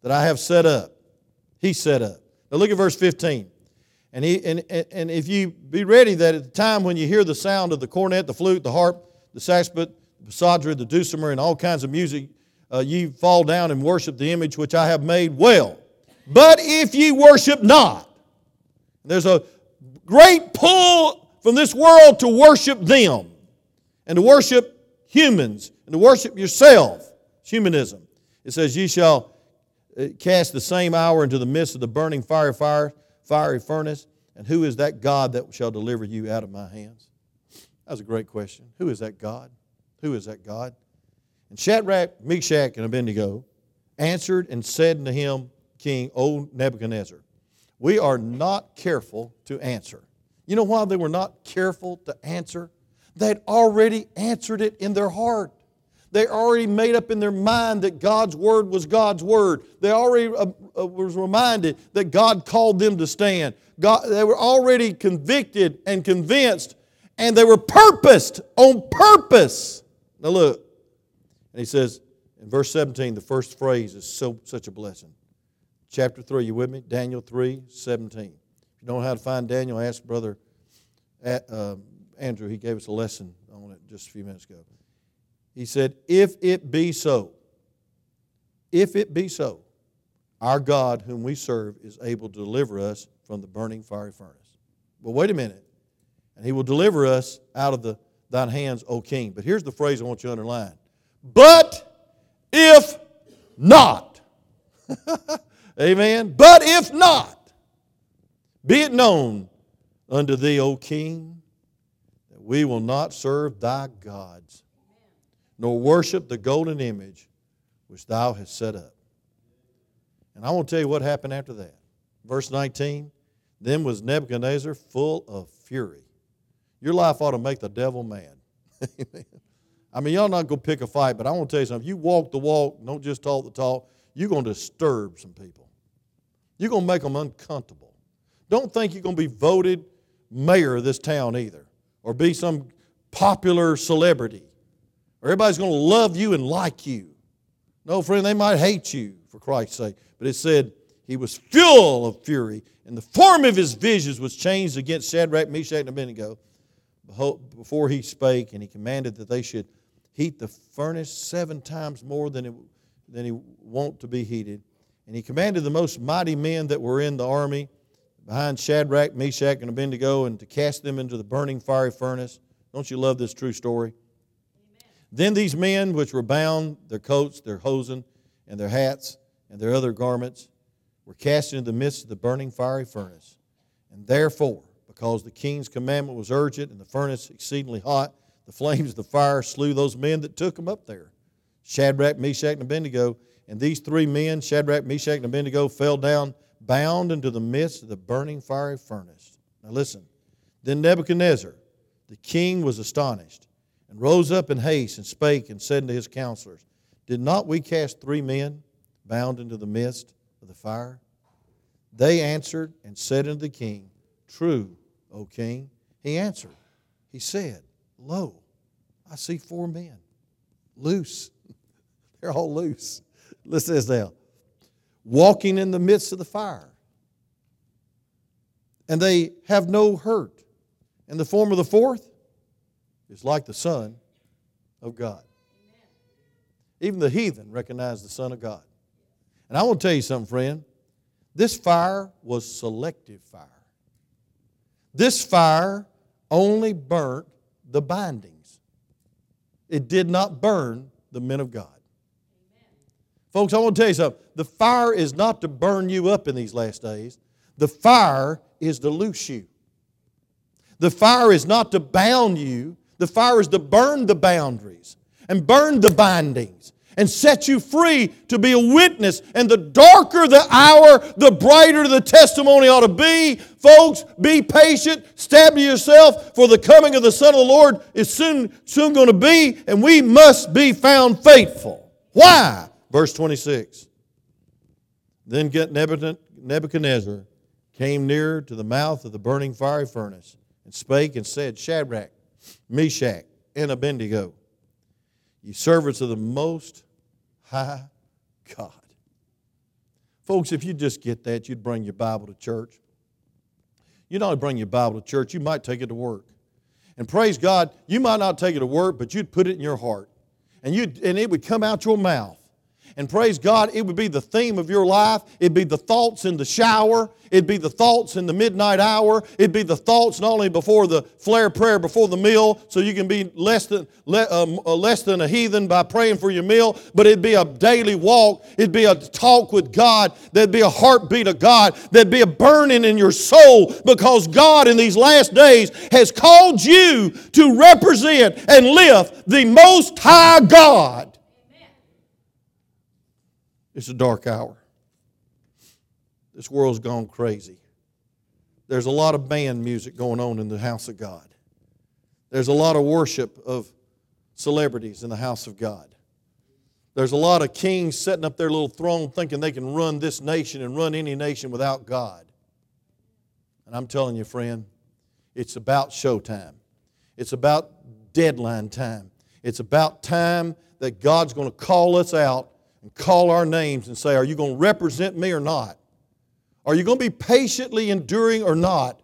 [0.02, 0.92] that I have set up.
[1.58, 2.18] He set up.
[2.50, 3.50] Now look at verse 15.
[4.12, 7.22] And, he, and, and if you be ready that at the time when you hear
[7.22, 9.92] the sound of the cornet, the flute, the harp, the saxophone,
[10.24, 12.28] the psaltery, the dulcimer, and all kinds of music,
[12.72, 15.78] uh, ye fall down and worship the image which I have made well.
[16.26, 18.08] But if ye worship not,
[19.04, 19.42] there's a
[20.04, 23.30] great pull from this world to worship them
[24.06, 24.76] and to worship
[25.08, 27.10] humans and to worship yourself.
[27.40, 28.06] It's humanism.
[28.44, 29.34] It says, Ye shall
[29.98, 32.94] uh, cast the same hour into the midst of the burning fire, fire
[33.30, 34.06] fiery furnace?
[34.36, 37.08] And who is that God that shall deliver you out of my hands?
[37.86, 38.66] That's a great question.
[38.78, 39.50] Who is that God?
[40.02, 40.74] Who is that God?
[41.48, 43.44] And Shadrach, Meshach, and Abednego
[43.98, 47.18] answered and said unto him, King, O Nebuchadnezzar,
[47.78, 50.04] we are not careful to answer.
[50.46, 52.70] You know why they were not careful to answer?
[53.16, 55.52] They'd already answered it in their heart.
[56.12, 59.62] They already made up in their mind that God's word was God's word.
[59.80, 60.46] They already uh,
[60.78, 63.54] uh, was reminded that God called them to stand.
[63.78, 66.74] God, they were already convicted and convinced,
[67.16, 69.82] and they were purposed on purpose.
[70.20, 70.62] Now look,
[71.54, 72.00] and he says
[72.42, 75.14] in verse 17, the first phrase is so such a blessing.
[75.90, 76.84] Chapter 3, you with me?
[76.86, 78.20] Daniel 3, 17.
[78.20, 78.28] If
[78.80, 80.38] you don't know how to find Daniel, ask Brother
[81.24, 81.74] uh,
[82.16, 82.48] Andrew.
[82.48, 84.64] He gave us a lesson on it just a few minutes ago.
[85.52, 87.32] He said, If it be so,
[88.70, 89.62] if it be so,
[90.40, 94.36] our God, whom we serve, is able to deliver us from the burning fiery furnace.
[95.02, 95.64] But wait a minute.
[96.36, 97.98] And he will deliver us out of the,
[98.30, 99.32] thine hands, O king.
[99.32, 100.74] But here's the phrase I want you to underline.
[101.24, 102.14] But
[102.52, 102.96] if
[103.58, 104.20] not.
[105.80, 106.34] Amen.
[106.36, 107.52] But if not,
[108.66, 109.48] be it known
[110.10, 111.40] unto thee, O king,
[112.30, 114.62] that we will not serve thy gods,
[115.58, 117.28] nor worship the golden image
[117.88, 118.94] which thou hast set up.
[120.34, 121.74] And I want to tell you what happened after that.
[122.24, 123.10] Verse 19
[123.60, 126.04] Then was Nebuchadnezzar full of fury.
[126.82, 128.36] Your life ought to make the devil mad.
[129.92, 131.66] I mean, y'all not going to pick a fight, but I want to tell you
[131.66, 131.84] something.
[131.84, 135.32] If you walk the walk, don't just talk the talk, you're going to disturb some
[135.32, 135.69] people.
[136.60, 137.94] You're going to make them uncomfortable.
[138.50, 139.82] Don't think you're going to be voted
[140.30, 141.64] mayor of this town either,
[142.02, 142.68] or be some
[143.10, 144.42] popular celebrity,
[145.22, 147.14] or everybody's going to love you and like you.
[147.86, 149.96] No, friend, they might hate you for Christ's sake.
[150.18, 150.72] But it said
[151.06, 155.48] he was full of fury, and the form of his visions was changed against Shadrach,
[155.48, 156.38] Meshach, and Abednego
[157.56, 159.66] before he spake, and he commanded that they should
[160.12, 162.52] heat the furnace seven times more than, it,
[163.08, 164.62] than he wont to be heated.
[165.06, 167.68] And he commanded the most mighty men that were in the army
[168.26, 172.38] behind Shadrach, Meshach, and Abednego, and to cast them into the burning fiery furnace.
[172.72, 173.88] Don't you love this true story?
[173.88, 174.90] Amen.
[175.10, 178.04] Then these men, which were bound, their coats, their hosen,
[178.46, 179.16] and their hats,
[179.50, 180.48] and their other garments,
[181.04, 183.36] were cast into the midst of the burning fiery furnace.
[183.92, 188.14] And therefore, because the king's commandment was urgent and the furnace exceedingly hot,
[188.46, 191.10] the flames of the fire slew those men that took them up there
[191.62, 193.16] Shadrach, Meshach, and Abednego.
[193.50, 197.88] And these three men, Shadrach, Meshach, and Abednego, fell down bound into the midst of
[197.88, 199.36] the burning fiery furnace.
[199.64, 200.06] Now listen.
[200.62, 201.56] Then Nebuchadnezzar,
[202.08, 203.48] the king, was astonished
[203.88, 206.64] and rose up in haste and spake and said unto his counselors,
[207.08, 208.62] Did not we cast three men
[209.04, 211.00] bound into the midst of the fire?
[211.92, 213.90] They answered and said unto the king,
[214.28, 214.76] True,
[215.12, 215.70] O king.
[216.04, 216.54] He answered,
[217.10, 217.64] He said,
[217.98, 218.44] Lo,
[219.10, 219.98] I see four men,
[220.76, 221.32] loose.
[222.20, 223.02] They're all loose.
[223.50, 224.12] Listen to this now
[225.04, 226.68] walking in the midst of the fire.
[228.88, 230.42] And they have no hurt.
[231.08, 232.08] And the form of the fourth
[233.08, 233.96] is like the Son
[234.82, 235.22] of God.
[236.80, 238.62] Even the heathen recognize the Son of God.
[239.48, 240.64] And I want to tell you something, friend.
[241.34, 243.46] This fire was selective fire.
[244.94, 245.86] This fire
[246.30, 247.26] only burnt
[247.68, 248.60] the bindings,
[249.68, 251.79] it did not burn the men of God.
[253.32, 254.20] Folks, I want to tell you something.
[254.34, 257.18] The fire is not to burn you up in these last days,
[257.56, 259.46] the fire is to loose you.
[260.78, 264.96] The fire is not to bound you, the fire is to burn the boundaries
[265.28, 269.22] and burn the bindings and set you free to be a witness.
[269.34, 273.36] And the darker the hour, the brighter the testimony ought to be.
[273.36, 278.12] Folks, be patient, stab yourself, for the coming of the Son of the Lord is
[278.12, 281.92] soon, soon going to be, and we must be found faithful.
[282.12, 282.69] Why?
[282.90, 283.86] Verse 26.
[285.26, 285.50] Then
[286.42, 287.24] Nebuchadnezzar
[287.72, 292.10] came near to the mouth of the burning fiery furnace and spake and said, Shadrach,
[292.68, 293.24] Meshach,
[293.54, 294.34] and Abednego,
[295.42, 296.84] ye servants of the Most
[297.42, 297.84] High
[298.56, 298.72] God.
[300.24, 302.80] Folks, if you just get that, you'd bring your Bible to church.
[304.08, 306.24] You not only bring your Bible to church, you might take it to work.
[306.96, 309.60] And praise God, you might not take it to work, but you'd put it in
[309.60, 310.10] your heart.
[310.62, 312.36] And, you'd, and it would come out your mouth.
[313.00, 315.22] And praise God, it would be the theme of your life.
[315.40, 317.08] It'd be the thoughts in the shower.
[317.30, 319.24] It'd be the thoughts in the midnight hour.
[319.38, 322.92] It'd be the thoughts not only before the flare prayer before the meal, so you
[322.92, 326.78] can be less than, um, uh, less than a heathen by praying for your meal,
[326.94, 328.44] but it'd be a daily walk.
[328.58, 330.12] It'd be a talk with God.
[330.34, 331.76] There'd be a heartbeat of God.
[331.92, 336.62] There'd be a burning in your soul because God in these last days has called
[336.62, 341.09] you to represent and lift the Most High God.
[343.74, 344.56] It's a dark hour.
[346.34, 347.58] This world's gone crazy.
[348.68, 351.26] There's a lot of band music going on in the house of God.
[352.30, 353.70] There's a lot of worship of
[354.34, 355.94] celebrities in the house of God.
[356.94, 360.20] There's a lot of kings setting up their little throne thinking they can run this
[360.20, 362.26] nation and run any nation without God.
[363.66, 364.66] And I'm telling you, friend,
[365.34, 366.54] it's about showtime.
[367.16, 367.70] It's about
[368.12, 369.10] deadline time.
[369.42, 372.50] It's about time that God's going to call us out
[372.82, 375.78] and call our names and say, Are you going to represent me or not?
[376.66, 379.00] Are you going to be patiently enduring or not?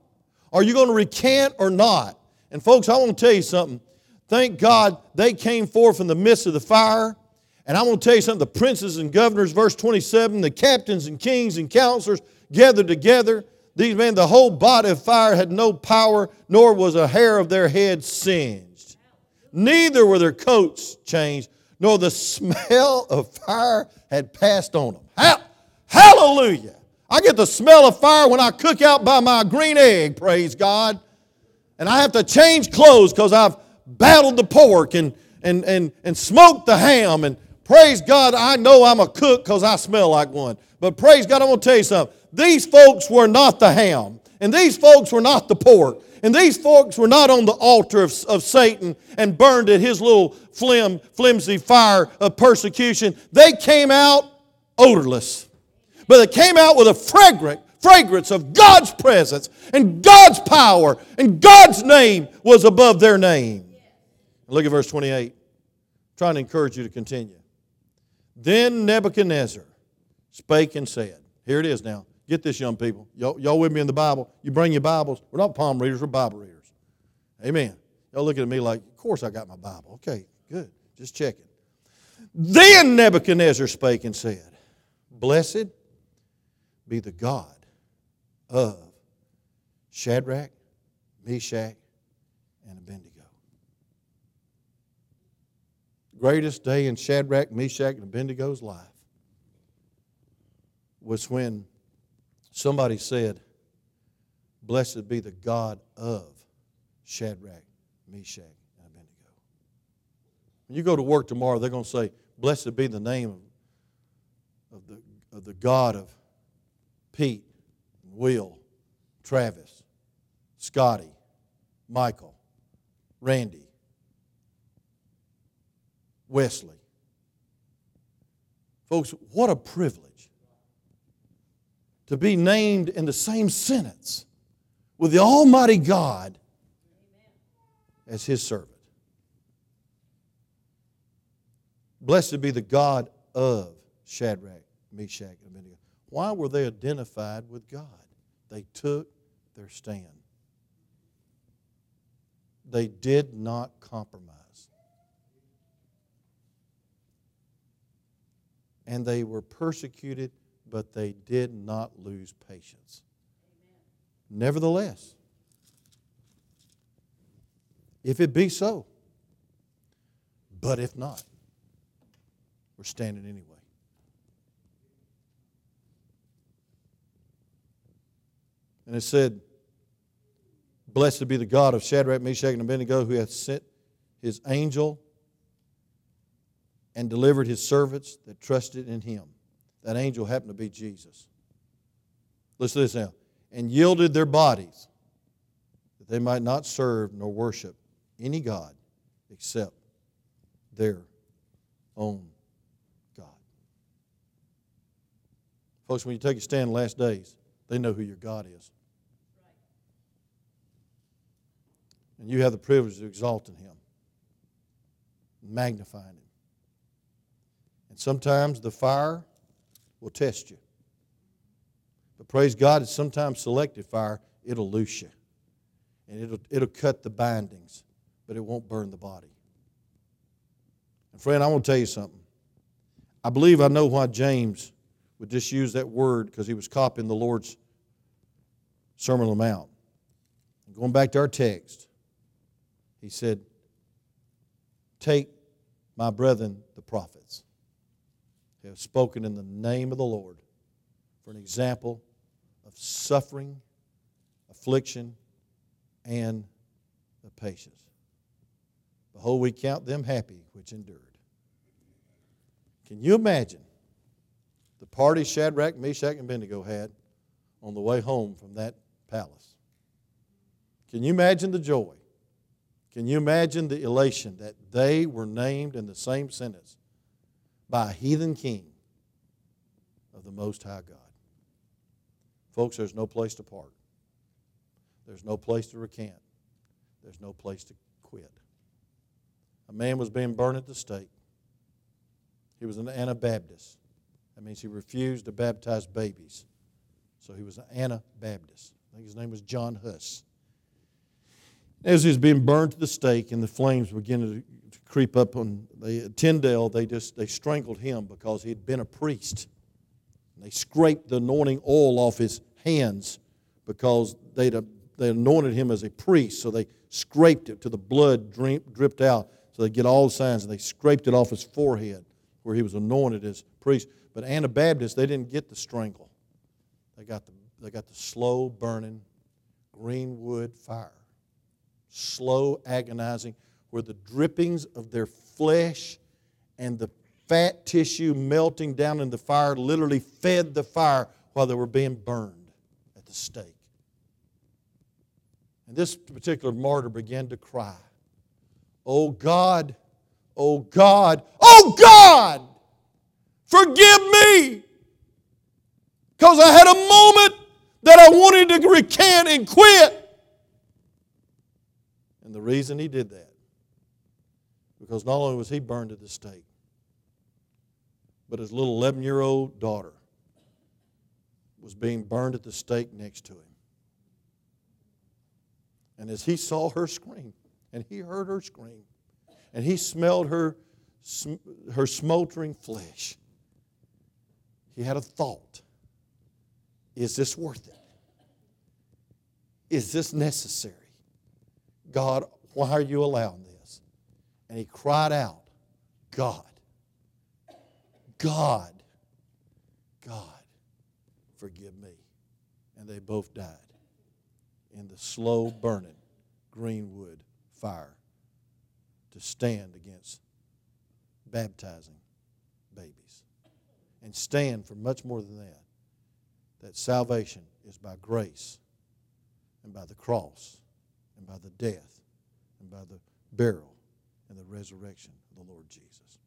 [0.52, 2.18] Are you going to recant or not?
[2.50, 3.80] And folks, I want to tell you something.
[4.28, 7.16] Thank God they came forth in the midst of the fire.
[7.66, 11.06] And I want to tell you something the princes and governors, verse 27, the captains
[11.06, 12.20] and kings and counselors
[12.52, 13.44] gathered together.
[13.74, 17.48] These men, the whole body of fire had no power, nor was a hair of
[17.48, 18.96] their head singed.
[19.52, 25.02] Neither were their coats changed, nor the smell of fire had passed on them.
[25.86, 26.74] Hallelujah.
[27.08, 30.54] I get the smell of fire when I cook out by my green egg, praise
[30.54, 30.98] God.
[31.78, 33.56] and I have to change clothes because I've
[33.86, 37.24] battled the pork and, and, and, and smoked the ham.
[37.24, 40.56] And praise God, I know I'm a cook because I smell like one.
[40.80, 42.14] But praise God, I'm going to tell you something.
[42.32, 45.98] These folks were not the ham, and these folks were not the pork.
[46.22, 50.00] And these folks were not on the altar of, of Satan and burned at his
[50.00, 53.16] little flim, flimsy fire of persecution.
[53.32, 54.24] They came out
[54.78, 55.48] odorless.
[56.08, 61.40] But they came out with a fragrant fragrance of God's presence and God's power and
[61.40, 63.64] God's name was above their name.
[64.48, 65.32] Look at verse 28.
[65.32, 65.38] I'm
[66.16, 67.38] trying to encourage you to continue.
[68.34, 69.64] Then Nebuchadnezzar
[70.30, 72.06] spake and said, Here it is now.
[72.28, 73.08] Get this, young people.
[73.14, 74.32] Y'all, y'all with me in the Bible?
[74.42, 75.22] You bring your Bibles.
[75.30, 76.72] We're not palm readers, we're Bible readers.
[77.44, 77.76] Amen.
[78.12, 79.94] Y'all looking at me like, Of course I got my Bible.
[79.94, 80.70] Okay, good.
[80.96, 81.44] Just checking.
[82.34, 84.56] Then Nebuchadnezzar spake and said,
[85.10, 85.66] Blessed
[86.88, 87.54] be the God
[88.50, 88.82] of
[89.90, 90.50] Shadrach,
[91.24, 91.76] Meshach,
[92.68, 93.10] and Abednego.
[96.18, 98.84] Greatest day in Shadrach, Meshach, and Abednego's life
[101.00, 101.64] was when
[102.56, 103.40] somebody said,
[104.62, 106.32] Blessed be the God of
[107.04, 107.62] Shadrach,
[108.10, 108.42] Meshach,
[108.78, 109.30] and Abednego.
[110.66, 113.36] When you go to work tomorrow, they're going to say, Blessed be the name
[114.72, 115.00] of, the,
[115.36, 116.08] of the God of
[117.12, 117.44] Pete,
[118.10, 118.58] Will,
[119.22, 119.82] Travis,
[120.56, 121.12] Scotty,
[121.88, 122.34] Michael,
[123.20, 123.68] Randy,
[126.26, 126.80] Wesley.
[128.88, 130.28] Folks, what a privilege
[132.06, 134.26] to be named in the same sentence
[134.98, 136.38] with the Almighty God
[138.06, 138.70] as His servant.
[142.00, 145.76] Blessed be the God of Shadrach, Meshach, and Abednego.
[146.08, 147.84] Why were they identified with God?
[148.48, 149.08] They took
[149.56, 150.06] their stand.
[152.70, 154.32] They did not compromise.
[158.86, 160.30] And they were persecuted,
[160.70, 163.02] but they did not lose patience.
[164.28, 165.14] Nevertheless,
[168.02, 168.86] if it be so,
[170.60, 171.22] but if not,
[172.76, 173.56] we're standing anyway.
[178.86, 179.40] And it said,
[180.88, 183.62] Blessed be the God of Shadrach, Meshach, and Abednego, who hath sent
[184.22, 185.00] his angel
[186.94, 189.24] and delivered his servants that trusted in him.
[189.86, 191.28] That angel happened to be Jesus.
[192.58, 193.14] Listen to this now.
[193.52, 194.88] And yielded their bodies
[196.00, 197.76] that they might not serve nor worship
[198.20, 198.74] any God
[199.30, 199.74] except
[200.76, 201.02] their
[201.96, 202.26] own
[203.16, 203.26] God.
[205.86, 207.36] Folks, when you take a stand in the last days,
[207.68, 208.72] they know who your God is.
[212.18, 213.76] And you have the privilege of exalting him,
[215.48, 216.30] magnifying him.
[217.90, 219.22] And sometimes the fire
[220.00, 220.58] will test you.
[222.18, 225.10] But praise God, it's sometimes selective fire, it'll loose you.
[226.08, 227.84] And it'll, it'll cut the bindings,
[228.26, 229.28] but it won't burn the body.
[231.12, 232.20] And friend, I want to tell you something.
[233.24, 234.72] I believe I know why James
[235.18, 237.56] would just use that word because he was copying the Lord's
[238.96, 239.68] Sermon on the Mount.
[240.74, 241.88] Going back to our text,
[243.00, 243.40] he said,
[245.00, 245.28] Take
[245.96, 247.44] my brethren, the prophets,
[248.68, 250.38] have spoken in the name of the Lord
[251.24, 252.02] for an example
[252.66, 253.60] of suffering,
[254.50, 255.14] affliction,
[256.04, 256.44] and
[257.24, 257.82] of patience.
[259.12, 261.00] Behold, we count them happy which endured.
[262.86, 263.62] Can you imagine
[264.78, 266.92] the party Shadrach, Meshach, and Abednego had
[267.62, 268.74] on the way home from that
[269.08, 269.56] palace?
[270.90, 271.94] Can you imagine the joy?
[272.92, 276.76] Can you imagine the elation that they were named in the same sentence
[277.68, 278.66] by a heathen king
[280.14, 280.98] of the Most High God?
[282.54, 283.72] Folks, there's no place to part,
[285.06, 286.20] There's no place to recant.
[287.02, 288.32] There's no place to quit.
[289.68, 291.10] A man was being burned at the stake.
[292.58, 293.78] He was an Anabaptist.
[294.34, 296.46] That means he refused to baptize babies.
[297.18, 298.74] So he was an Anabaptist.
[298.92, 300.24] I think his name was John Huss.
[301.86, 304.42] As he was being burned to the stake and the flames began to
[304.86, 308.84] creep up on the Tyndale, they just they strangled him because he had been a
[308.84, 309.48] priest.
[310.36, 313.20] They scraped the anointing oil off his hands
[313.66, 314.56] because they'd,
[314.98, 316.42] they anointed him as a priest.
[316.42, 319.30] So they scraped it to the blood dripped out.
[319.52, 322.04] So they get all the signs, and they scraped it off his forehead
[322.42, 323.88] where he was anointed as priest.
[324.12, 326.10] But Anabaptists, they didn't get the strangle.
[326.98, 327.32] They got the,
[327.62, 329.02] they got the slow burning
[329.72, 330.90] green wood fire
[331.88, 333.34] slow, agonizing,
[333.70, 335.98] where the drippings of their flesh
[336.58, 336.90] and the
[337.28, 341.94] fat tissue melting down in the fire literally fed the fire while they were being
[341.94, 342.52] burned
[342.96, 343.54] at the stake.
[345.66, 347.76] And this particular martyr began to cry,
[348.84, 349.74] Oh God,
[350.36, 352.42] oh God, oh God,
[353.46, 354.62] forgive me.
[356.16, 357.48] Because I had a moment
[357.82, 360.05] that I wanted to recant and quit.
[362.26, 363.30] And the reason he did that,
[364.80, 366.44] because not only was he burned at the stake,
[368.28, 369.92] but his little 11 year old daughter
[371.60, 373.54] was being burned at the stake next to him.
[375.98, 377.32] And as he saw her scream,
[377.72, 378.82] and he heard her scream,
[379.54, 380.56] and he smelled her,
[381.74, 383.16] her smoldering flesh,
[384.74, 385.62] he had a thought
[386.96, 387.78] Is this worth it?
[389.70, 390.85] Is this necessary?
[391.96, 393.80] God, why are you allowing this?
[394.50, 395.40] And he cried out,
[396.10, 396.44] God,
[398.18, 398.82] God,
[400.06, 400.42] God,
[401.38, 401.94] forgive me.
[402.76, 403.46] And they both died
[404.74, 405.96] in the slow burning
[406.50, 407.18] greenwood
[407.62, 407.96] fire
[409.12, 410.20] to stand against
[411.32, 411.96] baptizing
[412.74, 413.22] babies
[414.02, 415.62] and stand for much more than that
[416.60, 418.58] that salvation is by grace
[419.64, 420.58] and by the cross
[421.16, 422.00] and by the death
[422.60, 422.98] and by the
[423.32, 423.74] burial
[424.28, 426.20] and the resurrection of the Lord Jesus.